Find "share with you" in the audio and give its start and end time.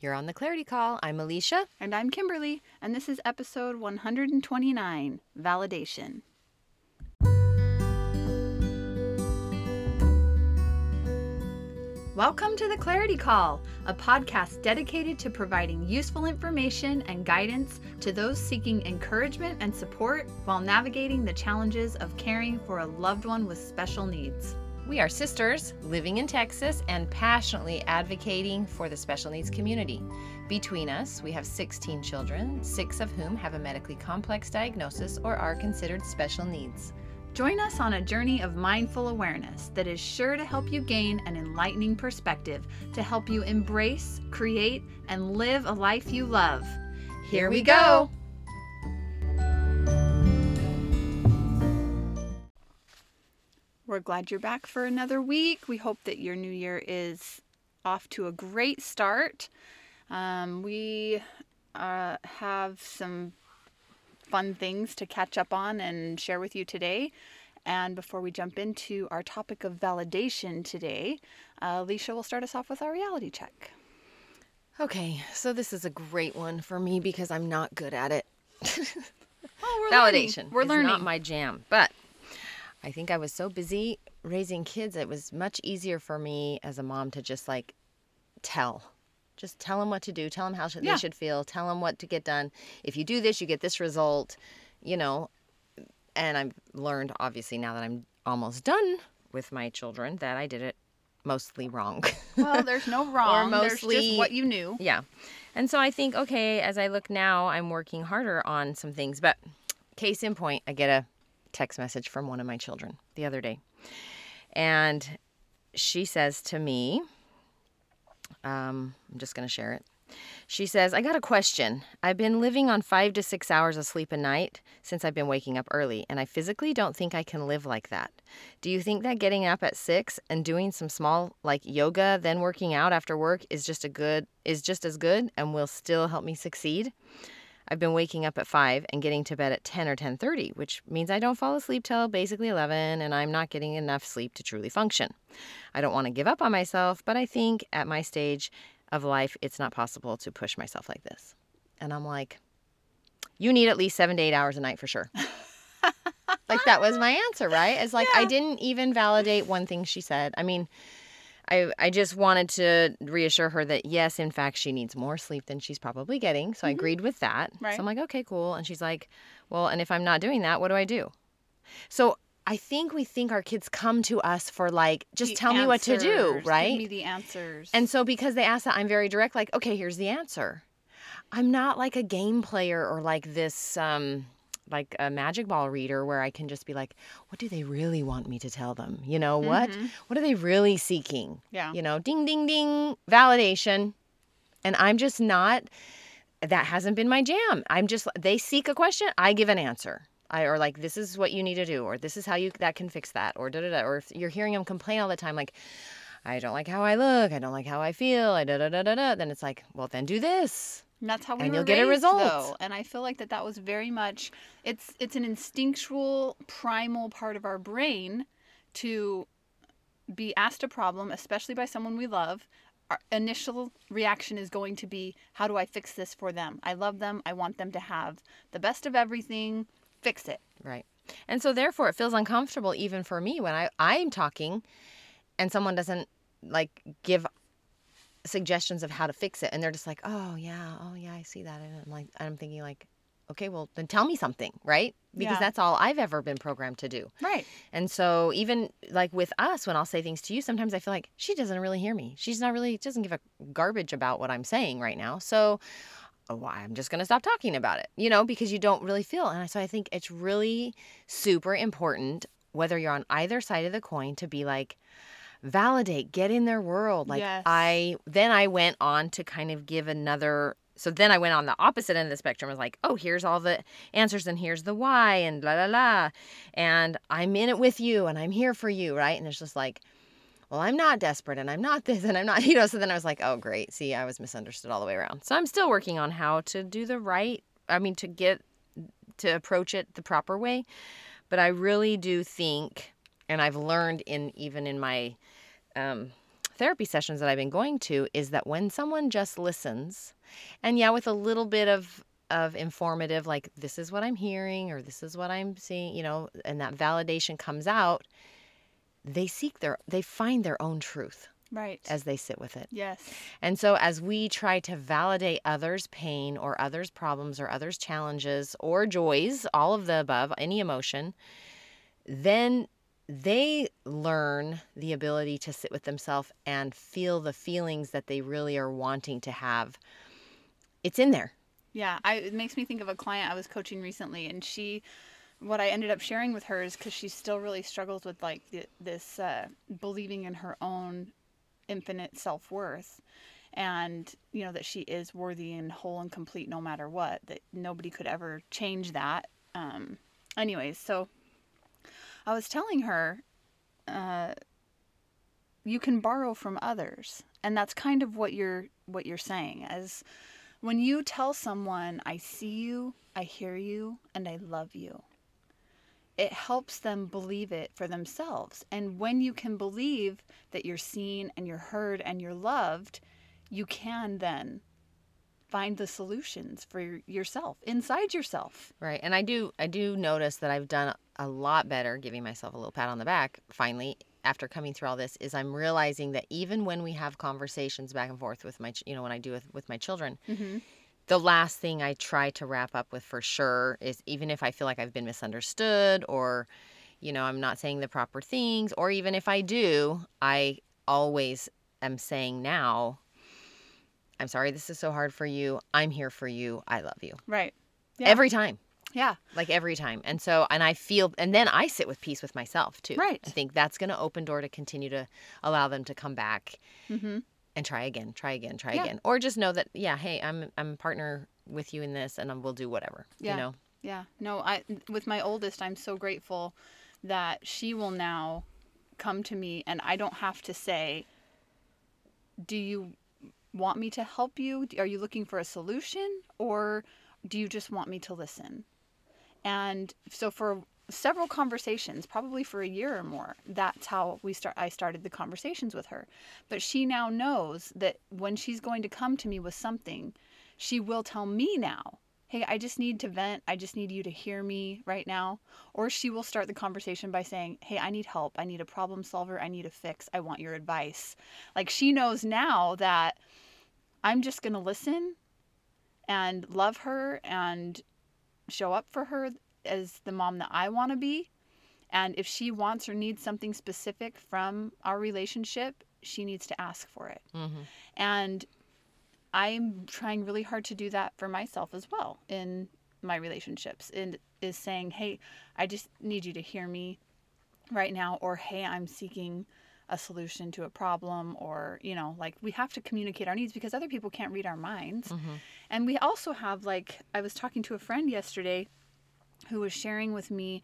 66.20-66.66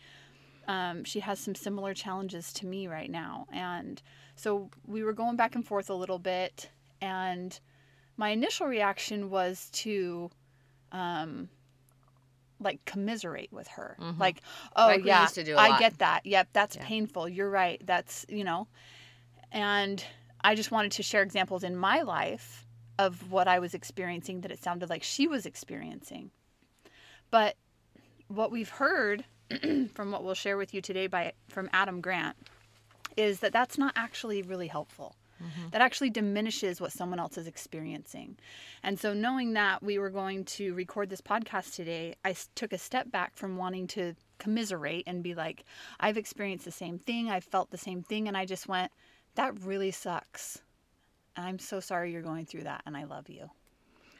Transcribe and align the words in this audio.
um, 0.66 1.04
she 1.04 1.20
has 1.20 1.38
some 1.38 1.54
similar 1.54 1.92
challenges 1.92 2.50
to 2.54 2.66
me 2.66 2.86
right 2.88 3.10
now. 3.10 3.46
And 3.52 4.00
so 4.34 4.70
we 4.86 5.02
were 5.04 5.12
going 5.12 5.36
back 5.36 5.54
and 5.54 5.62
forth 5.66 5.90
a 5.90 5.94
little 5.94 6.18
bit. 6.18 6.70
And 7.02 7.60
my 8.16 8.30
initial 8.30 8.66
reaction 8.66 9.28
was 9.28 9.68
to 9.74 10.30
um, 10.90 11.50
like 12.60 12.82
commiserate 12.86 13.52
with 13.52 13.68
her. 13.68 13.96
Mhm. 14.00 14.18
Like, 14.18 14.40
oh, 14.74 14.86
Like 14.86 15.04
yeah, 15.04 15.22
used 15.22 15.34
to 15.34 15.44
do 15.44 15.54
a 15.54 15.58
I 15.58 15.68
lot. 15.68 15.80
get 15.80 15.98
that. 15.98 16.24
Yep, 16.24 16.48
that's 16.54 16.76
Yeah. 16.76 16.86
painful. 16.86 17.28
You're 17.28 17.50
right. 17.50 17.80
That's, 17.84 18.24
you 18.28 18.44
know, 18.44 18.66
and 19.52 20.04
I 20.42 20.54
just 20.54 20.70
wanted 20.70 20.92
to 20.92 21.02
share 21.02 21.22
examples 21.22 21.64
in 21.64 21.76
my 21.76 22.02
life 22.02 22.66
of 22.98 23.30
what 23.30 23.48
I 23.48 23.58
was 23.58 23.74
experiencing 23.74 24.42
that 24.42 24.50
it 24.50 24.62
sounded 24.62 24.90
like 24.90 25.02
she 25.02 25.26
was 25.26 25.46
experiencing. 25.46 26.30
But 27.30 27.56
what 28.28 28.50
we've 28.50 28.68
heard 28.68 29.24
from 29.94 30.10
what 30.10 30.22
we'll 30.22 30.34
share 30.34 30.56
with 30.56 30.74
you 30.74 30.80
today 30.80 31.06
by 31.06 31.32
from 31.48 31.68
Adam 31.72 32.00
Grant 32.00 32.36
is 33.16 33.40
that 33.40 33.52
that's 33.52 33.78
not 33.78 33.92
actually 33.96 34.42
really 34.42 34.68
helpful. 34.68 35.16
Mm-hmm. 35.42 35.70
That 35.70 35.80
actually 35.80 36.10
diminishes 36.10 36.80
what 36.80 36.92
someone 36.92 37.18
else 37.18 37.36
is 37.36 37.48
experiencing. 37.48 38.36
And 38.84 38.98
so, 38.98 39.12
knowing 39.12 39.54
that 39.54 39.82
we 39.82 39.98
were 39.98 40.10
going 40.10 40.44
to 40.44 40.74
record 40.74 41.10
this 41.10 41.20
podcast 41.20 41.74
today, 41.74 42.14
I 42.24 42.36
took 42.54 42.72
a 42.72 42.78
step 42.78 43.10
back 43.10 43.36
from 43.36 43.56
wanting 43.56 43.88
to 43.88 44.14
commiserate 44.38 45.04
and 45.08 45.22
be 45.22 45.34
like, 45.34 45.64
I've 45.98 46.16
experienced 46.16 46.64
the 46.64 46.70
same 46.70 46.98
thing, 46.98 47.30
I've 47.30 47.44
felt 47.44 47.70
the 47.70 47.78
same 47.78 48.02
thing, 48.02 48.28
and 48.28 48.36
I 48.36 48.46
just 48.46 48.68
went, 48.68 48.92
that 49.34 49.60
really 49.62 49.90
sucks. 49.90 50.60
I'm 51.36 51.58
so 51.58 51.80
sorry 51.80 52.12
you're 52.12 52.22
going 52.22 52.46
through 52.46 52.62
that, 52.64 52.82
and 52.86 52.96
I 52.96 53.04
love 53.04 53.28
you. 53.28 53.50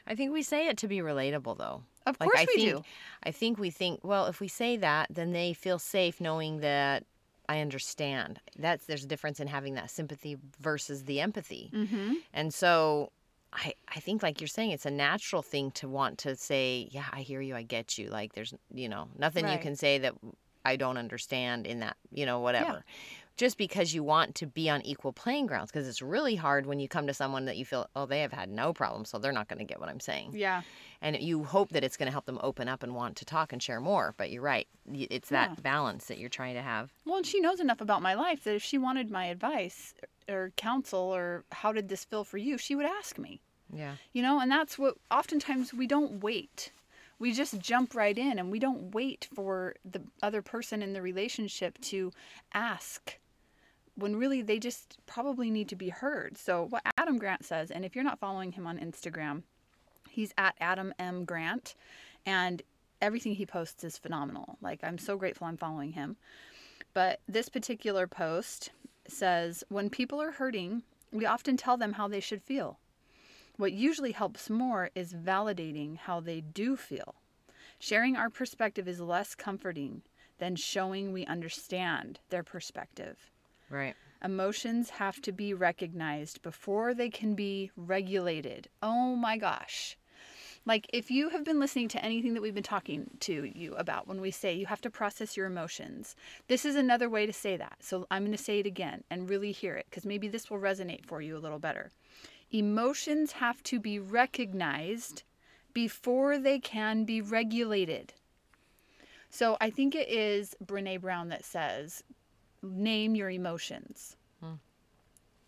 i 0.07 0.15
think 0.15 0.31
we 0.33 0.43
say 0.43 0.67
it 0.67 0.77
to 0.77 0.87
be 0.87 0.97
relatable 0.99 1.57
though 1.57 1.83
Of 2.05 2.17
Like, 2.19 2.29
course 2.29 2.39
I 2.39 2.45
we 2.47 2.55
think, 2.65 2.75
do. 2.77 2.83
I 3.23 3.31
think 3.31 3.57
we 3.57 3.69
think, 3.71 4.01
well, 4.03 4.25
if 4.27 4.39
we 4.39 4.47
say 4.47 4.77
that, 4.77 5.07
then 5.09 5.31
they 5.31 5.53
feel 5.53 5.79
safe 5.79 6.19
knowing 6.21 6.59
that 6.59 7.03
I 7.47 7.59
understand. 7.61 8.39
That's 8.57 8.85
there's 8.85 9.03
a 9.03 9.07
difference 9.07 9.39
in 9.39 9.47
having 9.47 9.75
that 9.75 9.89
sympathy 9.91 10.37
versus 10.59 11.03
the 11.05 11.21
empathy. 11.21 11.71
Mm-hmm. 11.73 12.13
And 12.33 12.53
so 12.53 13.11
I 13.53 13.73
I 13.87 13.99
think 13.99 14.21
like 14.23 14.41
you're 14.41 14.47
saying 14.47 14.71
it's 14.71 14.85
a 14.85 14.91
natural 14.91 15.41
thing 15.41 15.71
to 15.79 15.87
want 15.87 16.17
to 16.19 16.35
say, 16.35 16.87
yeah, 16.91 17.05
I 17.11 17.21
hear 17.21 17.41
you, 17.41 17.55
I 17.55 17.63
get 17.63 17.97
you. 17.97 18.09
Like 18.09 18.33
there's, 18.33 18.53
you 18.73 18.89
know, 18.89 19.07
nothing 19.17 19.47
you 19.47 19.57
can 19.59 19.75
say 19.75 19.97
that 19.99 20.13
I 20.65 20.75
don't 20.75 20.97
understand 20.97 21.65
in 21.67 21.79
that, 21.81 21.95
you 22.11 22.25
know, 22.25 22.39
whatever. 22.39 22.83
Just 23.37 23.57
because 23.57 23.93
you 23.93 24.03
want 24.03 24.35
to 24.35 24.45
be 24.47 24.69
on 24.69 24.81
equal 24.83 25.11
playing 25.11 25.45
grounds 25.45 25.71
because 25.71 25.87
it's 25.87 26.01
really 26.01 26.35
hard 26.35 26.65
when 26.65 26.79
you 26.79 26.87
come 26.87 27.05
to 27.07 27.13
someone 27.13 27.45
that 27.45 27.57
you 27.57 27.65
feel 27.65 27.87
oh 27.95 28.05
they 28.05 28.21
have 28.21 28.31
had 28.31 28.49
no 28.49 28.73
problem 28.73 29.03
so 29.05 29.17
they're 29.17 29.31
not 29.31 29.47
going 29.47 29.59
to 29.59 29.65
get 29.65 29.79
what 29.79 29.89
i'm 29.89 29.99
saying 29.99 30.31
Yeah. 30.33 30.61
and 31.01 31.17
you 31.19 31.43
hope 31.43 31.69
that 31.71 31.83
it's 31.83 31.97
going 31.97 32.07
to 32.07 32.11
help 32.11 32.25
them 32.25 32.39
open 32.41 32.67
up 32.67 32.81
and 32.83 32.95
want 32.95 33.17
to 33.17 33.25
talk 33.25 33.51
and 33.53 33.61
share 33.61 33.81
more 33.81 34.13
but 34.17 34.31
you're 34.31 34.41
right 34.41 34.67
it's 34.93 35.29
that 35.29 35.49
Yeah. 35.51 35.61
balance 35.61 36.05
that 36.05 36.17
you're 36.17 36.29
trying 36.29 36.55
to 36.55 36.61
have 36.61 36.91
Well, 37.05 37.17
and 37.17 37.25
she 37.25 37.39
knows 37.41 37.59
enough 37.59 37.81
about 37.81 38.01
my 38.01 38.13
life 38.13 38.43
that 38.45 38.55
if 38.55 38.63
she 38.63 38.77
wanted 38.77 39.11
my 39.11 39.25
advice 39.25 39.93
or 40.29 40.51
counsel 40.55 40.99
or 40.99 41.43
how 41.51 41.71
did 41.71 41.89
this 41.89 42.03
feel 42.05 42.23
for 42.23 42.37
you, 42.37 42.57
she 42.57 42.75
would 42.75 42.85
ask 42.85 43.17
me. 43.19 43.41
yeah 43.73 43.95
You 44.13 44.21
know, 44.23 44.39
and 44.39 44.49
that's 44.49 44.79
what 44.79 44.95
oftentimes 45.11 45.73
we 45.73 45.85
don't 45.87 46.23
wait. 46.23 46.71
We 47.19 47.31
just 47.31 47.59
jump 47.59 47.93
right 47.95 48.17
in 48.17 48.39
and 48.39 48.51
we 48.51 48.59
don't 48.59 48.93
wait 48.93 49.27
for 49.33 49.75
the 49.85 50.01
other 50.23 50.41
person 50.41 50.81
in 50.81 50.93
the 50.93 51.01
relationship 51.01 51.79
to 51.91 52.11
ask 52.53 53.17
when 53.95 54.15
really 54.15 54.41
they 54.41 54.59
just 54.59 54.97
probably 55.05 55.49
need 55.49 55.69
to 55.69 55.75
be 55.75 55.89
heard. 55.89 56.37
So, 56.37 56.67
what 56.69 56.83
Adam 56.97 57.17
Grant 57.17 57.45
says, 57.45 57.71
and 57.71 57.85
if 57.85 57.95
you're 57.95 58.03
not 58.03 58.19
following 58.19 58.51
him 58.51 58.67
on 58.67 58.77
Instagram, 58.77 59.43
he's 60.09 60.33
at 60.37 60.55
Adam 60.59 60.93
M. 60.99 61.25
Grant, 61.25 61.75
and 62.25 62.61
everything 63.01 63.35
he 63.35 63.45
posts 63.45 63.83
is 63.83 63.97
phenomenal. 63.97 64.57
Like, 64.61 64.79
I'm 64.83 64.97
so 64.97 65.17
grateful 65.17 65.47
I'm 65.47 65.57
following 65.57 65.93
him. 65.93 66.17
But 66.93 67.19
this 67.27 67.49
particular 67.49 68.07
post 68.07 68.71
says, 69.07 69.63
When 69.69 69.89
people 69.89 70.21
are 70.21 70.31
hurting, 70.31 70.83
we 71.11 71.25
often 71.25 71.57
tell 71.57 71.77
them 71.77 71.93
how 71.93 72.07
they 72.07 72.19
should 72.19 72.41
feel. 72.41 72.79
What 73.57 73.71
usually 73.71 74.11
helps 74.11 74.49
more 74.49 74.89
is 74.95 75.13
validating 75.13 75.97
how 75.97 76.19
they 76.19 76.41
do 76.41 76.75
feel. 76.75 77.15
Sharing 77.79 78.15
our 78.15 78.29
perspective 78.29 78.87
is 78.87 78.99
less 78.99 79.35
comforting 79.35 80.01
than 80.39 80.55
showing 80.55 81.13
we 81.13 81.25
understand 81.25 82.19
their 82.29 82.43
perspective. 82.43 83.31
Right 83.69 83.95
Emotions 84.25 84.89
have 84.89 85.21
to 85.21 85.31
be 85.31 85.53
recognized 85.53 86.41
before 86.41 86.95
they 86.95 87.09
can 87.11 87.35
be 87.35 87.69
regulated. 87.77 88.67
Oh 88.81 89.15
my 89.15 89.37
gosh. 89.37 89.97
Like, 90.65 90.89
if 90.91 91.11
you 91.11 91.29
have 91.29 91.43
been 91.43 91.59
listening 91.59 91.89
to 91.89 92.03
anything 92.03 92.33
that 92.33 92.41
we've 92.41 92.55
been 92.55 92.63
talking 92.63 93.11
to 93.19 93.51
you 93.53 93.75
about 93.75 94.07
when 94.07 94.19
we 94.19 94.31
say 94.31 94.51
you 94.55 94.65
have 94.65 94.81
to 94.81 94.89
process 94.89 95.37
your 95.37 95.45
emotions, 95.45 96.15
this 96.47 96.65
is 96.65 96.75
another 96.75 97.07
way 97.07 97.27
to 97.27 97.33
say 97.33 97.55
that. 97.55 97.77
So, 97.81 98.07
I'm 98.09 98.23
going 98.23 98.35
to 98.35 98.43
say 98.43 98.59
it 98.59 98.65
again 98.65 99.03
and 99.11 99.29
really 99.29 99.51
hear 99.51 99.75
it 99.75 99.85
because 99.87 100.05
maybe 100.05 100.27
this 100.27 100.49
will 100.49 100.57
resonate 100.57 101.05
for 101.05 101.21
you 101.21 101.37
a 101.37 101.43
little 101.43 101.59
better. 101.59 101.91
Emotions 102.51 103.33
have 103.33 103.61
to 103.63 103.79
be 103.79 103.99
recognized 103.99 105.21
before 105.71 106.39
they 106.39 106.57
can 106.57 107.05
be 107.05 107.21
regulated. 107.21 108.13
So, 109.29 109.55
I 109.61 109.69
think 109.69 109.93
it 109.93 110.09
is 110.09 110.55
Brene 110.65 110.99
Brown 110.99 111.29
that 111.29 111.45
says, 111.45 112.03
name 112.65 113.15
your 113.15 113.29
emotions. 113.29 114.15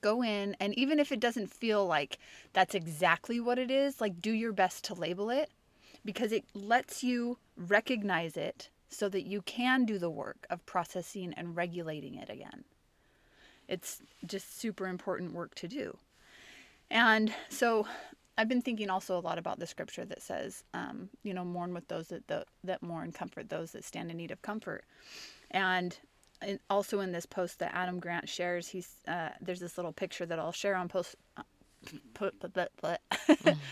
Go 0.01 0.23
in, 0.23 0.55
and 0.59 0.77
even 0.77 0.99
if 0.99 1.11
it 1.11 1.19
doesn't 1.19 1.51
feel 1.51 1.85
like 1.85 2.19
that's 2.53 2.75
exactly 2.75 3.39
what 3.39 3.57
it 3.57 3.71
is, 3.71 3.99
like 3.99 4.21
do 4.21 4.31
your 4.31 4.53
best 4.53 4.83
to 4.85 4.93
label 4.93 5.29
it 5.29 5.49
because 6.05 6.31
it 6.31 6.45
lets 6.53 7.03
you 7.03 7.39
recognize 7.57 8.37
it 8.37 8.69
so 8.89 9.09
that 9.09 9.23
you 9.23 9.41
can 9.41 9.85
do 9.85 9.97
the 9.97 10.09
work 10.09 10.45
of 10.49 10.65
processing 10.65 11.33
and 11.35 11.55
regulating 11.55 12.15
it 12.15 12.29
again. 12.29 12.63
It's 13.67 14.01
just 14.25 14.57
super 14.57 14.87
important 14.87 15.33
work 15.33 15.55
to 15.55 15.67
do. 15.67 15.97
And 16.89 17.33
so 17.49 17.85
I've 18.37 18.47
been 18.47 18.61
thinking 18.61 18.89
also 18.89 19.17
a 19.17 19.19
lot 19.19 19.37
about 19.37 19.59
the 19.59 19.67
scripture 19.67 20.05
that 20.05 20.21
says, 20.21 20.63
um, 20.73 21.09
you 21.23 21.33
know, 21.33 21.43
mourn 21.43 21.73
with 21.73 21.87
those 21.87 22.07
that, 22.09 22.27
that, 22.27 22.47
that 22.63 22.83
mourn, 22.83 23.11
comfort 23.11 23.49
those 23.49 23.71
that 23.71 23.83
stand 23.83 24.11
in 24.11 24.17
need 24.17 24.31
of 24.31 24.41
comfort. 24.41 24.85
And 25.51 25.97
also 26.69 26.99
in 26.99 27.11
this 27.11 27.25
post 27.25 27.59
that 27.59 27.73
Adam 27.73 27.99
Grant 27.99 28.29
shares, 28.29 28.67
he's 28.67 28.89
uh, 29.07 29.29
there's 29.41 29.59
this 29.59 29.77
little 29.77 29.93
picture 29.93 30.25
that 30.25 30.39
I'll 30.39 30.51
share 30.51 30.75
on 30.75 30.87
post 30.87 31.15
uh, 31.37 31.43
put, 32.13 32.39
put, 32.39 32.53
put, 32.53 32.99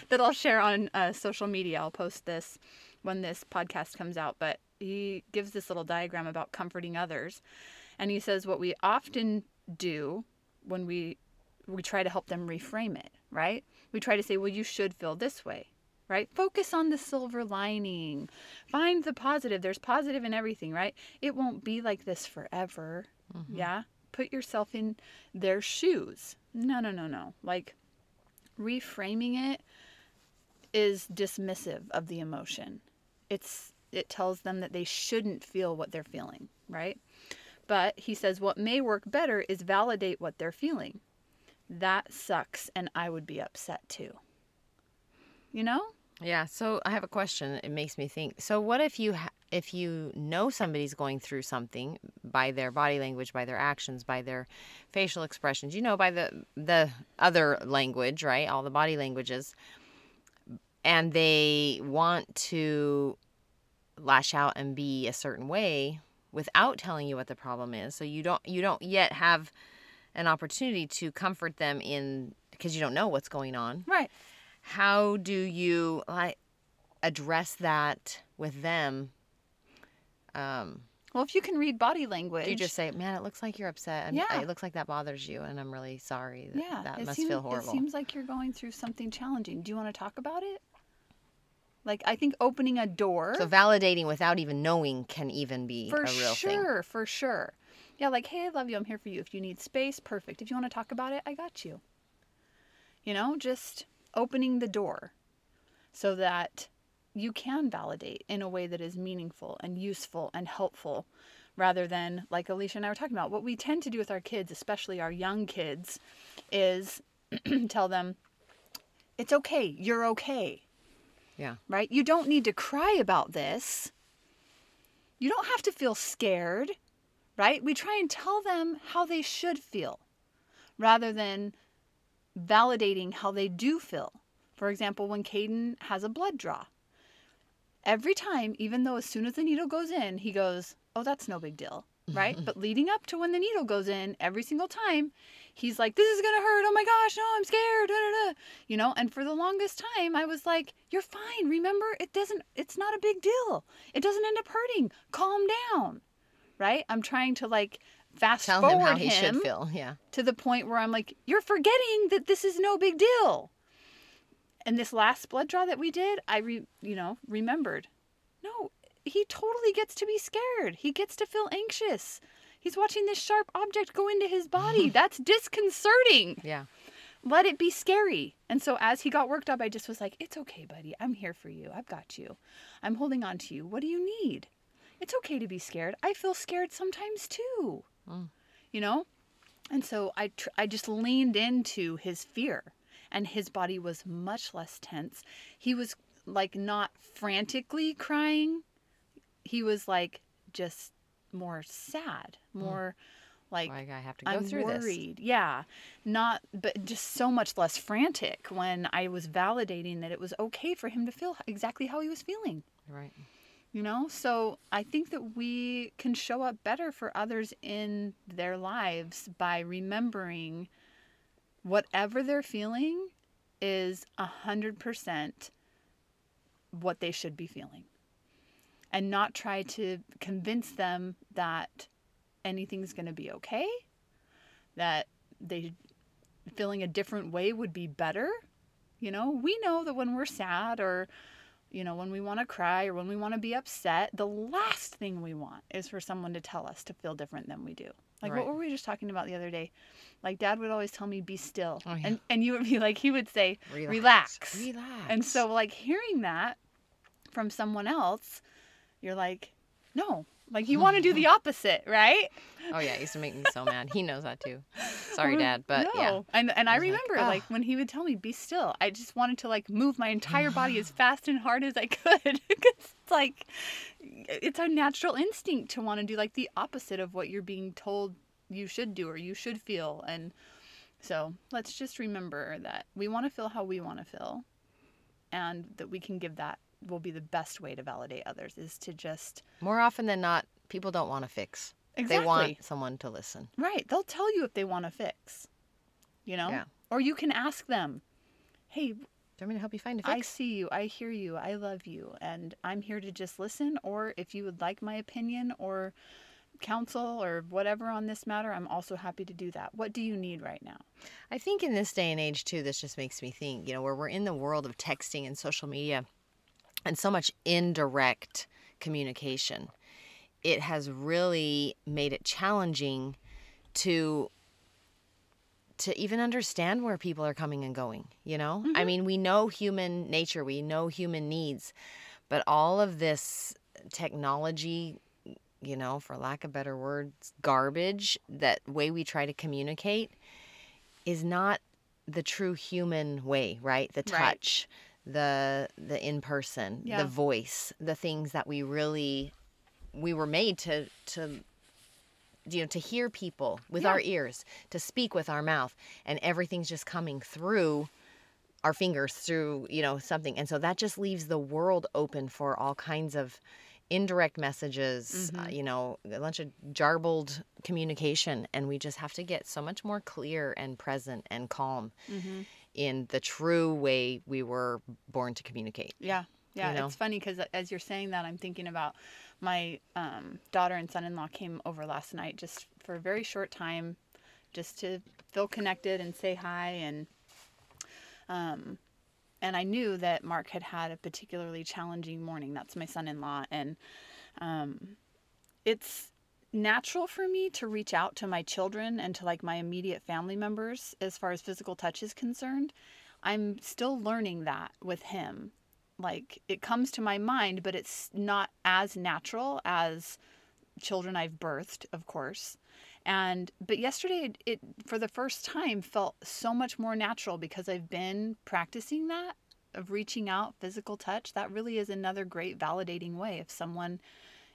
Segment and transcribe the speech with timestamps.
[0.09, 1.79] that I'll share on uh, social media.
[1.79, 2.57] I'll post this
[3.03, 4.35] when this podcast comes out.
[4.39, 7.41] But he gives this little diagram about comforting others,
[7.99, 9.43] and he says what we often
[9.77, 10.23] do
[10.67, 11.17] when we
[11.67, 13.63] we try to help them reframe it, right?
[13.91, 15.67] We try to say, well, you should feel this way,
[16.07, 16.29] right?
[16.33, 18.29] Focus on the silver lining.
[18.67, 19.61] Find the positive.
[19.61, 20.93] There's positive in everything, right?
[21.21, 23.05] It won't be like this forever.
[23.35, 23.55] Mm-hmm.
[23.55, 23.83] Yeah?
[24.11, 24.95] Put yourself in
[25.33, 26.35] their shoes.
[26.53, 27.33] No, no, no, no.
[27.43, 27.75] Like
[28.59, 29.61] reframing it
[30.73, 32.81] is dismissive of the emotion.
[33.29, 36.97] It's it tells them that they shouldn't feel what they're feeling, right?
[37.67, 40.99] But he says what may work better is validate what they're feeling.
[41.69, 44.13] That sucks and I would be upset too.
[45.55, 45.81] You know?
[46.21, 46.45] Yeah.
[46.45, 47.61] So I have a question.
[47.63, 48.41] It makes me think.
[48.41, 52.99] So what if you ha- if you know somebody's going through something by their body
[52.99, 54.47] language, by their actions, by their
[54.91, 58.49] facial expressions, you know, by the the other language, right?
[58.49, 59.55] All the body languages,
[60.83, 63.17] and they want to
[63.97, 66.01] lash out and be a certain way
[66.33, 67.95] without telling you what the problem is.
[67.95, 69.53] So you don't you don't yet have
[70.15, 74.09] an opportunity to comfort them in because you don't know what's going on Right.
[74.67, 76.37] How do you like
[77.03, 79.11] address that with them
[80.33, 80.81] um
[81.13, 83.69] Well, if you can read body language, you just say man it looks like you're
[83.69, 84.41] upset and Yeah.
[84.41, 87.29] it looks like that bothers you and i'm really sorry that, yeah, that must seems,
[87.29, 89.61] feel horrible It seems like you're going through something challenging.
[89.61, 90.61] Do you want to talk about it?
[91.85, 96.01] Like I think opening a door so validating without even knowing can even be for
[96.01, 97.53] a real thing sure, for sure.
[97.99, 98.77] Yeah, like hey, I love you.
[98.77, 99.19] I'm here for you.
[99.19, 100.41] If you need space, perfect.
[100.41, 101.81] If you want to talk about it, I got you.
[103.03, 105.13] You know, just opening the door
[105.91, 106.67] so that
[107.13, 111.05] you can validate in a way that is meaningful and useful and helpful
[111.55, 113.31] rather than like Alicia and I were talking about.
[113.31, 115.99] What we tend to do with our kids, especially our young kids,
[116.51, 117.01] is
[117.69, 118.15] tell them,
[119.17, 120.61] it's okay, you're okay,
[121.37, 121.91] yeah right?
[121.91, 123.91] You don't need to cry about this.
[125.17, 126.71] You don't have to feel scared,
[127.37, 127.63] right?
[127.63, 129.99] We try and tell them how they should feel
[130.77, 131.53] rather than
[132.39, 134.11] validating how they do feel.
[134.55, 136.65] For example, when Caden has a blood draw,
[137.83, 141.27] every time, even though as soon as the needle goes in, he goes, Oh, that's
[141.27, 142.37] no big deal, right?
[142.45, 145.11] but leading up to when the needle goes in, every single time,
[145.53, 146.65] he's like, This is gonna hurt.
[146.65, 147.89] Oh my gosh, no, I'm scared.
[147.89, 148.39] Da, da, da.
[148.67, 151.49] You know, and for the longest time, I was like, You're fine.
[151.49, 153.65] Remember, it doesn't, it's not a big deal.
[153.93, 154.91] It doesn't end up hurting.
[155.11, 155.41] Calm
[155.73, 156.01] down,
[156.57, 156.85] right?
[156.89, 157.79] I'm trying to like
[158.15, 161.17] fast tell forward him how he should feel yeah to the point where I'm like,
[161.25, 163.51] you're forgetting that this is no big deal.
[164.65, 167.87] And this last blood draw that we did, I re, you know, remembered.
[168.41, 168.71] No,
[169.03, 170.77] he totally gets to be scared.
[170.77, 172.21] He gets to feel anxious.
[172.59, 174.89] He's watching this sharp object go into his body.
[174.93, 176.41] That's disconcerting.
[176.43, 176.65] Yeah.
[177.21, 178.35] Let it be scary.
[178.49, 180.95] And so as he got worked up, I just was like, It's okay, buddy.
[180.99, 181.71] I'm here for you.
[181.75, 182.37] I've got you.
[182.81, 183.67] I'm holding on to you.
[183.67, 184.47] What do you need?
[185.01, 185.95] It's okay to be scared.
[186.01, 187.83] I feel scared sometimes too.
[188.09, 188.29] Mm.
[188.71, 189.05] You know?
[189.71, 192.63] And so I, tr- I just leaned into his fear,
[193.11, 195.23] and his body was much less tense.
[195.57, 195.95] He was
[196.27, 198.61] like not frantically crying,
[199.43, 200.21] he was like
[200.53, 200.91] just
[201.31, 202.95] more sad, more
[203.51, 204.83] like Like I have to go I'm through this.
[204.83, 205.19] worried.
[205.19, 205.63] Yeah.
[206.03, 210.73] Not but just so much less frantic when I was validating that it was okay
[210.73, 212.63] for him to feel exactly how he was feeling.
[212.89, 213.11] Right.
[213.75, 214.07] You know?
[214.07, 219.59] So I think that we can show up better for others in their lives by
[219.59, 220.69] remembering
[221.63, 223.09] whatever they're feeling
[223.61, 225.51] is a hundred percent
[226.71, 227.83] what they should be feeling.
[228.93, 231.87] And not try to convince them that
[232.45, 233.67] anything's going to be okay,
[234.77, 235.07] that
[235.41, 235.73] they
[236.55, 238.29] feeling a different way would be better.
[239.01, 241.09] You know, we know that when we're sad or,
[241.75, 244.25] you know, when we want to cry or when we want to be upset, the
[244.25, 247.73] last thing we want is for someone to tell us to feel different than we
[247.73, 247.89] do.
[248.21, 248.37] Like Right.
[248.45, 249.71] what were we just talking about the other day?
[250.23, 251.81] Like dad would always tell me be still.
[251.85, 252.07] Oh, yeah.
[252.07, 253.89] And and you would be like he would say Relax.
[253.89, 254.57] relax.
[254.59, 254.91] Relax.
[255.09, 256.57] And so like hearing that
[257.31, 258.41] from someone else,
[259.01, 259.51] you're like,
[259.93, 260.25] no.
[260.51, 262.29] Like you want to do the opposite, right?
[262.71, 263.89] Oh yeah, it used to make me so mad.
[263.91, 264.61] He knows that too.
[265.13, 266.09] Sorry, Dad, but yeah.
[266.09, 266.25] no.
[266.33, 268.89] And and I was like, remember like when he would tell me be still, I
[268.91, 272.21] just wanted to like move my entire body as fast and hard as I could
[272.47, 273.47] because it's like
[273.99, 277.73] it's our natural instinct to want to do like the opposite of what you're being
[277.73, 278.15] told
[278.49, 280.31] you should do or you should feel and
[280.99, 284.43] so let's just remember that we want to feel how we want to feel
[285.31, 288.77] and that we can give that will be the best way to validate others is
[288.79, 291.73] to just More often than not, people don't want to fix.
[291.95, 293.47] exactly They want someone to listen.
[293.57, 293.87] Right.
[293.87, 295.47] They'll tell you if they want to fix.
[296.25, 296.49] You know?
[296.49, 296.63] Yeah.
[296.89, 298.01] Or you can ask them,
[298.67, 299.05] hey, Do you
[299.41, 300.15] want me to help you find a fix?
[300.15, 303.77] I see you, I hear you, I love you, and I'm here to just listen.
[303.83, 305.93] Or if you would like my opinion or
[306.61, 309.75] counsel or whatever on this matter, I'm also happy to do that.
[309.75, 310.77] What do you need right now?
[311.29, 313.81] I think in this day and age too, this just makes me think, you know,
[313.81, 316.05] where we're in the world of texting and social media
[316.85, 318.47] and so much indirect
[318.79, 319.69] communication,
[320.43, 323.15] it has really made it challenging
[323.75, 324.29] to
[325.77, 328.63] to even understand where people are coming and going, you know?
[328.63, 328.85] I mm-hmm.
[328.85, 331.73] mean, we know human nature, we know human needs,
[332.29, 333.53] but all of this
[333.91, 335.01] technology
[335.61, 340.11] you know, for lack of better words, garbage, that way we try to communicate
[341.05, 341.59] is not
[342.07, 343.91] the true human way, right?
[343.93, 344.67] The touch,
[345.05, 346.97] the the in person, Yeah.
[346.97, 349.33] the voice, the things that we really
[349.93, 351.43] we were made to to
[352.47, 353.89] you know, to hear people with Yeah.
[353.91, 357.87] our ears, to speak with our mouth, and everything's just coming through
[358.63, 360.37] our fingers through, you know, something.
[360.37, 363.39] And so that just leaves the world open for all kinds of
[363.89, 368.47] indirect messages, uh, you know, a bunch of jarbled communication.
[368.53, 371.91] And we just have to get so much more clear and present and calm
[372.75, 375.95] in the true way we were born to communicate.
[375.99, 376.25] Yeah.
[376.53, 376.73] Yeah.
[376.73, 376.85] know?
[376.85, 378.95] It's funny because as you're saying that, I'm thinking about
[379.41, 383.23] my um, daughter and son in law came over last night just for a very
[383.23, 383.95] short time
[384.53, 387.07] just to feel connected and say hi and
[388.29, 388.77] um
[389.41, 392.53] and I knew that Mark had had a particularly challenging morning.
[392.53, 393.75] That's my son-in-law and
[394.39, 394.95] um
[395.65, 396.11] it's
[396.55, 400.35] natural for me to reach out to my children and to like my immediate family
[400.35, 402.73] members as far as physical touch is concerned.
[403.21, 405.51] I'm still learning that with him.
[405.97, 410.17] Like it comes to my mind, but it's not as natural as
[410.79, 412.57] children I've birthed, of course.
[413.05, 417.69] And but yesterday it, it for the first time felt so much more natural because
[417.69, 419.33] I've been practicing that
[419.73, 421.33] of reaching out, physical touch.
[421.33, 423.99] That really is another great validating way if someone,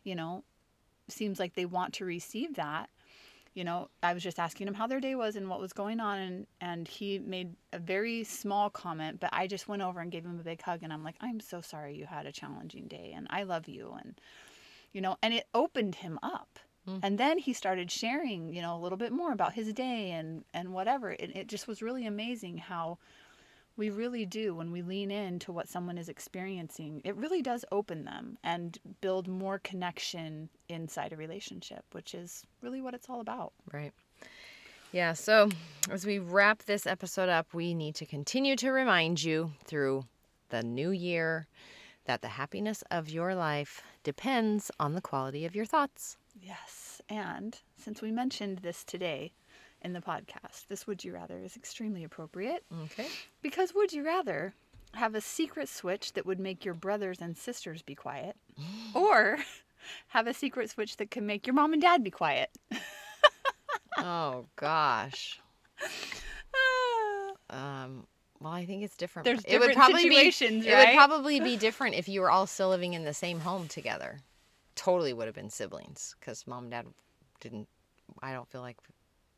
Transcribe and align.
you 0.03 0.15
know, 0.15 0.45
seems 1.12 1.38
like 1.38 1.55
they 1.55 1.66
want 1.66 1.94
to 1.94 2.05
receive 2.05 2.57
that. 2.57 2.90
You 3.55 3.64
know, 3.64 3.88
I 4.03 4.14
was 4.14 4.23
just 4.23 4.38
asking 4.38 4.68
him 4.68 4.75
how 4.75 4.87
their 4.87 5.01
day 5.01 5.16
was 5.16 5.35
and 5.35 5.49
what 5.49 5.61
was 5.61 5.73
going 5.73 5.99
on 5.99 6.18
and 6.18 6.46
and 6.61 6.87
he 6.87 7.18
made 7.18 7.57
a 7.73 7.79
very 7.79 8.23
small 8.25 8.70
comment, 8.70 9.18
but 9.18 9.31
I 9.33 9.46
just 9.49 9.66
went 9.68 9.83
over 9.83 10.01
and 10.01 10.12
gave 10.12 10.25
him 10.25 10.38
a 10.38 10.44
big 10.44 10.62
hug 10.62 10.81
and 10.83 10.92
I'm 10.92 11.03
like, 11.03 11.16
"I'm 11.20 11.40
so 11.40 11.61
sorry 11.61 11.96
you 11.96 12.07
had 12.07 12.27
a 12.27 12.33
challenging 12.33 12.87
day 12.87 13.12
and 13.14 13.27
I 13.31 13.42
love 13.42 13.66
you." 13.66 13.96
And 13.99 14.20
you 14.92 15.01
know, 15.01 15.16
and 15.23 15.35
it 15.35 15.46
opened 15.53 15.96
him 15.96 16.18
up. 16.23 16.59
Hmm. 16.87 16.99
And 17.03 17.18
then 17.18 17.38
he 17.38 17.53
started 17.53 17.90
sharing, 17.90 18.53
you 18.53 18.62
know, 18.62 18.77
a 18.77 18.81
little 18.81 18.99
bit 18.99 19.12
more 19.12 19.33
about 19.33 19.55
his 19.55 19.73
day 19.73 20.12
and 20.12 20.44
and 20.55 20.73
whatever. 20.73 21.11
It 21.11 21.35
it 21.35 21.46
just 21.49 21.66
was 21.66 21.83
really 21.83 22.07
amazing 22.07 22.59
how 22.59 22.99
we 23.77 23.91
really 23.91 24.27
do 24.27 24.55
when 24.55 24.73
we 24.73 24.83
lean 24.83 25.11
into 25.11 25.53
what 25.53 25.69
someone 25.69 25.99
is 25.99 26.09
experiencing. 26.09 27.01
It 27.05 27.17
really 27.17 27.43
does 27.43 27.65
open 27.73 28.05
them 28.05 28.39
and 28.45 28.79
build 29.01 29.27
more 29.27 29.59
connection 29.59 30.49
inside 30.69 31.13
a 31.13 31.17
relationship, 31.17 31.85
which 31.93 32.15
is 32.15 32.45
really 32.61 32.81
what 32.81 32.95
it's 32.95 33.09
all 33.09 33.21
about. 33.21 33.53
Right. 33.73 33.93
Yeah. 34.93 35.13
So 35.13 35.49
as 35.91 36.05
we 36.05 36.19
wrap 36.19 36.65
this 36.65 36.87
episode 36.87 37.29
up, 37.29 37.55
we 37.55 37.75
need 37.75 37.95
to 37.97 38.07
continue 38.07 38.57
to 38.57 38.71
remind 38.71 39.23
you 39.23 39.53
through 39.65 40.05
the 40.49 40.63
new 40.63 40.91
year 40.91 41.47
that 42.07 42.23
the 42.23 42.29
happiness 42.29 42.83
of 42.91 43.09
your 43.09 43.35
life 43.35 43.83
depends 44.03 44.71
on 44.81 44.95
the 44.95 45.01
quality 45.01 45.45
of 45.45 45.55
your 45.55 45.65
thoughts. 45.65 46.17
Yes. 46.41 47.01
And 47.09 47.59
since 47.77 48.03
we 48.03 48.11
mentioned 48.11 48.59
this 48.59 48.85
today 48.85 49.33
in 49.83 49.93
the 49.93 50.01
podcast, 50.01 50.66
this 50.69 50.87
would 50.87 51.03
you 51.05 51.12
rather 51.14 51.38
is 51.38 51.57
extremely 51.57 52.05
appropriate 52.05 52.64
Okay. 52.85 53.07
because 53.43 53.75
would 53.75 53.93
you 53.93 54.05
rather 54.05 54.53
have 54.95 55.14
a 55.14 55.21
secret 55.21 55.69
switch 55.69 56.12
that 56.14 56.27
would 56.27 56.40
make 56.40 56.64
your 56.64 56.75
brothers 56.75 57.19
and 57.21 57.37
sisters 57.37 57.81
be 57.83 57.95
quiet 57.95 58.37
or 58.95 59.38
have 60.09 60.27
a 60.27 60.35
secret 60.35 60.69
switch 60.71 60.97
that 60.99 61.11
can 61.11 61.27
make 61.27 61.47
your 61.47 61.55
mom 61.55 61.73
and 61.73 61.81
dad 61.83 62.03
be 62.05 62.11
quiet? 62.11 62.51
oh 63.99 64.47
gosh. 64.57 65.40
Um. 67.51 68.07
Well, 68.40 68.53
I 68.53 68.64
think 68.64 68.85
it's 68.85 68.97
different. 68.97 69.25
There's 69.25 69.45
it 69.45 69.59
would 69.59 69.69
different 69.69 69.77
probably 69.77 70.03
situations, 70.05 70.64
be. 70.64 70.71
It 70.71 70.77
would 70.77 70.95
probably 70.95 71.40
be 71.40 71.57
different 71.66 71.95
if 71.97 72.09
you 72.09 72.21
were 72.21 72.31
all 72.31 72.47
still 72.47 72.69
living 72.69 72.95
in 72.95 73.05
the 73.05 73.12
same 73.12 73.40
home 73.40 73.69
together. 73.69 74.19
Totally 74.77 75.12
would 75.12 75.27
have 75.27 75.35
been 75.35 75.51
siblings 75.51 76.14
because 76.19 76.47
mom 76.47 76.64
and 76.64 76.71
dad 76.71 76.87
didn't. 77.40 77.69
I 78.23 78.33
don't 78.33 78.49
feel 78.49 78.61
like 78.62 78.77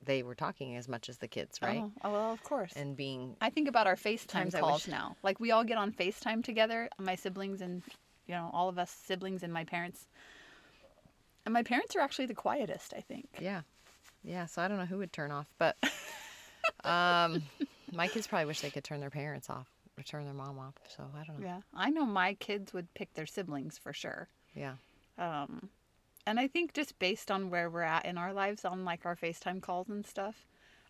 they 0.04 0.22
were 0.22 0.34
talking 0.34 0.76
as 0.76 0.88
much 0.88 1.08
as 1.08 1.18
the 1.18 1.28
kids, 1.28 1.58
right? 1.62 1.80
Oh, 1.82 1.92
oh, 2.04 2.12
well, 2.12 2.32
of 2.32 2.42
course. 2.42 2.72
And 2.74 2.96
being 2.96 3.36
I 3.40 3.50
think 3.50 3.68
about 3.68 3.86
our 3.86 3.96
FaceTime 3.96 4.54
I 4.54 4.60
calls 4.60 4.86
wish- 4.86 4.92
now. 4.92 5.16
Like 5.22 5.38
we 5.40 5.50
all 5.50 5.64
get 5.64 5.78
on 5.78 5.92
FaceTime 5.92 6.42
together, 6.44 6.88
my 6.98 7.14
siblings 7.14 7.60
and 7.60 7.82
you 8.26 8.34
know, 8.34 8.50
all 8.52 8.68
of 8.68 8.78
us 8.78 8.90
siblings 8.90 9.42
and 9.42 9.52
my 9.52 9.64
parents. 9.64 10.06
And 11.44 11.52
my 11.52 11.62
parents 11.64 11.96
are 11.96 12.00
actually 12.00 12.26
the 12.26 12.34
quietest, 12.34 12.94
I 12.96 13.00
think. 13.00 13.26
yeah, 13.40 13.62
yeah. 14.22 14.46
So 14.46 14.62
I 14.62 14.68
don't 14.68 14.78
know 14.78 14.84
who 14.86 14.98
would 14.98 15.12
turn 15.12 15.32
off, 15.32 15.46
but 15.58 15.76
um, 16.84 17.42
my 17.92 18.06
kids 18.08 18.26
probably 18.26 18.46
wish 18.46 18.60
they 18.60 18.70
could 18.70 18.84
turn 18.84 19.00
their 19.00 19.10
parents 19.10 19.50
off 19.50 19.68
or 19.98 20.02
turn 20.04 20.24
their 20.24 20.34
mom 20.34 20.58
off. 20.58 20.74
So 20.96 21.04
I 21.18 21.24
don't 21.24 21.40
know. 21.40 21.46
Yeah. 21.46 21.60
I 21.74 21.90
know 21.90 22.06
my 22.06 22.34
kids 22.34 22.72
would 22.72 22.92
pick 22.94 23.12
their 23.14 23.26
siblings 23.26 23.76
for 23.78 23.92
sure. 23.92 24.28
Yeah. 24.54 24.74
Um 25.18 25.68
and 26.26 26.38
I 26.40 26.46
think 26.48 26.72
just 26.74 26.98
based 26.98 27.30
on 27.30 27.50
where 27.50 27.68
we're 27.70 27.82
at 27.82 28.04
in 28.06 28.18
our 28.18 28.32
lives 28.32 28.64
on 28.64 28.85
like 28.85 29.04
our 29.06 29.16
FaceTime 29.16 29.61
calls 29.61 29.88
and 29.88 30.06
stuff, 30.06 30.46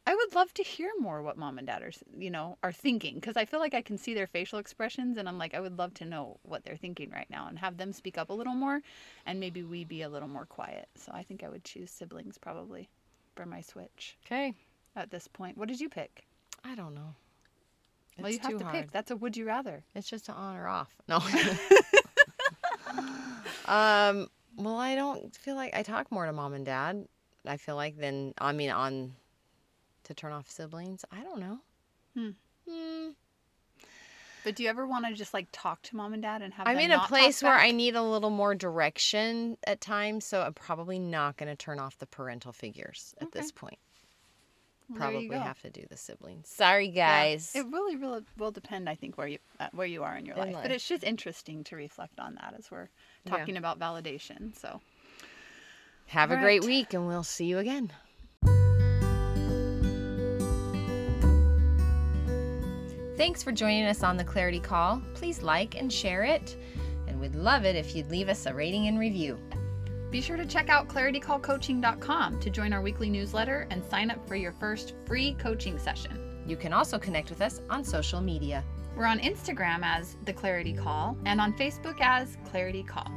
I 0.07 0.15
would 0.15 0.35
love 0.35 0.53
to 0.55 0.63
hear 0.65 0.91
more 0.99 1.23
what 1.23 1.37
mom 1.39 1.59
and 1.59 1.67
dad 1.67 1.83
are, 1.83 1.93
you 2.19 2.31
know, 2.31 2.59
are 2.63 2.73
thinking 2.73 3.15
because 3.17 3.37
I 3.37 3.45
feel 3.45 3.61
like 3.61 3.73
I 3.75 3.83
can 3.83 3.97
see 3.97 4.15
their 4.15 4.27
facial 4.27 4.59
expressions 4.59 5.17
and 5.17 5.29
I'm 5.29 5.39
like 5.39 5.55
I 5.55 5.61
would 5.61 5.79
love 5.79 5.95
to 5.95 6.05
know 6.05 6.39
what 6.43 6.65
they're 6.65 6.77
thinking 6.77 7.11
right 7.11 7.31
now 7.31 7.47
and 7.49 7.59
have 7.59 7.77
them 7.77 7.93
speak 7.93 8.19
up 8.19 8.31
a 8.31 8.33
little 8.33 8.55
more 8.55 8.81
and 9.27 9.39
maybe 9.39 9.63
we 9.63 9.85
be 9.85 10.03
a 10.03 10.09
little 10.09 10.29
more 10.29 10.45
quiet. 10.47 10.89
So 10.97 11.13
I 11.15 11.23
think 11.23 11.43
I 11.45 11.49
would 11.49 11.65
choose 11.65 11.91
siblings 11.91 12.37
probably 12.37 12.89
for 13.37 13.47
my 13.47 13.61
switch 13.61 14.17
Okay. 14.27 14.55
at 14.97 15.11
this 15.11 15.29
point. 15.29 15.57
What 15.57 15.69
did 15.69 15.81
you 15.81 15.89
pick? 15.89 16.25
I 16.65 16.75
don't 16.75 16.95
know. 16.95 17.15
well, 18.19 18.31
you 18.31 18.39
have 18.41 18.59
to 18.59 18.65
hard. 18.65 18.75
pick. 18.77 18.91
That's 18.91 19.11
a 19.13 19.17
would 19.17 19.37
you 19.37 19.47
rather. 19.47 19.85
It's 19.95 20.11
just 20.11 20.29
an 20.29 20.35
on 20.35 20.57
or 20.57 20.67
off. 20.67 20.91
No. 21.09 21.21
um. 23.67 24.29
Well, 24.57 24.77
I 24.77 24.95
don't 24.95 25.35
feel 25.35 25.57
like 25.57 25.75
I 25.75 25.83
talk 25.83 26.11
more 26.11 26.27
to 26.27 26.33
mom 26.33 26.55
and 26.55 26.65
dad. 26.65 27.07
I 27.47 27.57
feel 27.57 27.77
like 27.77 27.97
than 27.97 28.35
I 28.39 28.53
mean 28.53 28.71
on 28.71 29.15
to 30.05 30.15
turn 30.15 30.33
off 30.33 30.51
siblings. 30.51 31.05
I 31.11 31.23
don't 31.23 31.41
know. 31.41 31.59
Hmm. 32.15 32.31
Hmm. 32.69 33.11
But 34.45 34.57
do 34.57 34.65
you 34.65 34.69
ever 34.69 34.87
want 34.87 35.07
to 35.07 35.15
just 35.15 35.33
like 35.33 35.49
talk 35.53 35.83
to 35.83 35.97
mom 35.97 36.13
and 36.15 36.23
dad 36.23 36.43
and 36.43 36.53
have 36.55 36.67
I'm 36.67 36.79
in 36.79 36.91
a 36.91 37.01
place 37.01 37.43
where 37.43 37.57
back? 37.57 37.67
I 37.67 37.71
need 37.71 37.95
a 37.95 38.03
little 38.03 38.31
more 38.31 38.55
direction 38.55 39.57
at 39.67 39.81
times, 39.81 40.25
so 40.25 40.43
I'm 40.43 40.55
probably 40.55 40.99
not 40.99 41.37
going 41.37 41.49
to 41.49 41.57
turn 41.57 41.79
off 41.79 41.99
the 41.99 42.07
parental 42.07 42.53
figures 42.53 43.15
at 43.21 43.31
this 43.33 43.53
point. 43.53 43.79
Well, 44.93 45.11
Probably 45.11 45.39
have 45.39 45.61
to 45.63 45.71
do 45.71 45.85
the 45.89 45.97
siblings. 45.97 46.49
Sorry, 46.49 46.89
Yeah. 46.89 47.09
guys. 47.23 47.53
It 47.55 47.67
really, 47.67 47.97
really 47.97 48.23
will 48.37 48.51
depend, 48.51 48.89
I 48.89 48.95
think, 48.95 49.17
where 49.17 49.27
you 49.27 49.39
uh, 49.59 49.69
where 49.73 49.87
you 49.87 50.03
are 50.03 50.17
in 50.17 50.27
your 50.27 50.37
In 50.37 50.53
life. 50.53 50.63
But 50.63 50.71
it's 50.71 50.87
just 50.87 51.03
interesting 51.05 51.65
to 51.65 51.77
reflect 51.77 52.21
on 52.21 52.35
that 52.37 52.55
as 52.59 52.71
we're 52.71 52.89
Yeah. 53.25 53.39
talking 53.39 53.57
about 53.57 53.79
validation. 53.79 54.55
So 54.57 54.81
Have 56.07 56.31
a 56.31 56.35
All 56.35 56.41
great 56.41 56.61
right. 56.61 56.67
week, 56.69 56.93
and 56.95 57.07
we'll 57.07 57.23
see 57.25 57.47
you 57.47 57.59
again. 57.59 57.91
Thanks 63.17 63.43
for 63.43 63.53
joining 63.53 63.85
us 63.85 64.03
on 64.03 64.17
the 64.17 64.25
Clarity 64.25 64.59
Call. 64.61 65.01
Please 65.15 65.43
like 65.43 65.77
and 65.77 65.93
share 65.93 66.25
it, 66.25 66.57
and 67.07 67.21
we'd 67.21 67.35
love 67.37 67.65
it 67.65 67.77
if 67.77 67.95
you'd 67.95 68.11
leave 68.11 68.29
us 68.29 68.47
a 68.47 68.55
rating 68.55 68.89
and 68.89 68.99
review. 68.99 69.39
Be 70.13 70.21
sure 70.21 70.37
to 70.37 70.45
check 70.45 70.69
out 70.69 70.89
claritycallcoaching.com 70.89 72.39
to 72.39 72.51
join 72.51 72.75
our 72.75 72.83
weekly 72.83 73.09
newsletter 73.09 73.67
and 73.71 73.83
sign 73.83 74.11
up 74.11 74.29
for 74.29 74.37
your 74.37 74.53
first 74.53 74.95
free 75.07 75.33
coaching 75.35 75.79
session. 75.79 76.45
You 76.47 76.57
can 76.57 76.75
also 76.75 76.99
connect 76.99 77.31
with 77.31 77.41
us 77.41 77.63
on 77.71 77.83
social 77.83 78.21
media. 78.21 78.63
We're 78.95 79.07
on 79.07 79.21
Instagram 79.21 79.81
as 79.83 80.19
The 80.27 80.35
Clarity 80.35 80.75
Call 80.75 81.17
and 81.25 81.41
on 81.41 81.55
Facebook 81.55 81.99
as 82.01 82.37
Clarity 82.45 82.83
Call. 82.83 83.11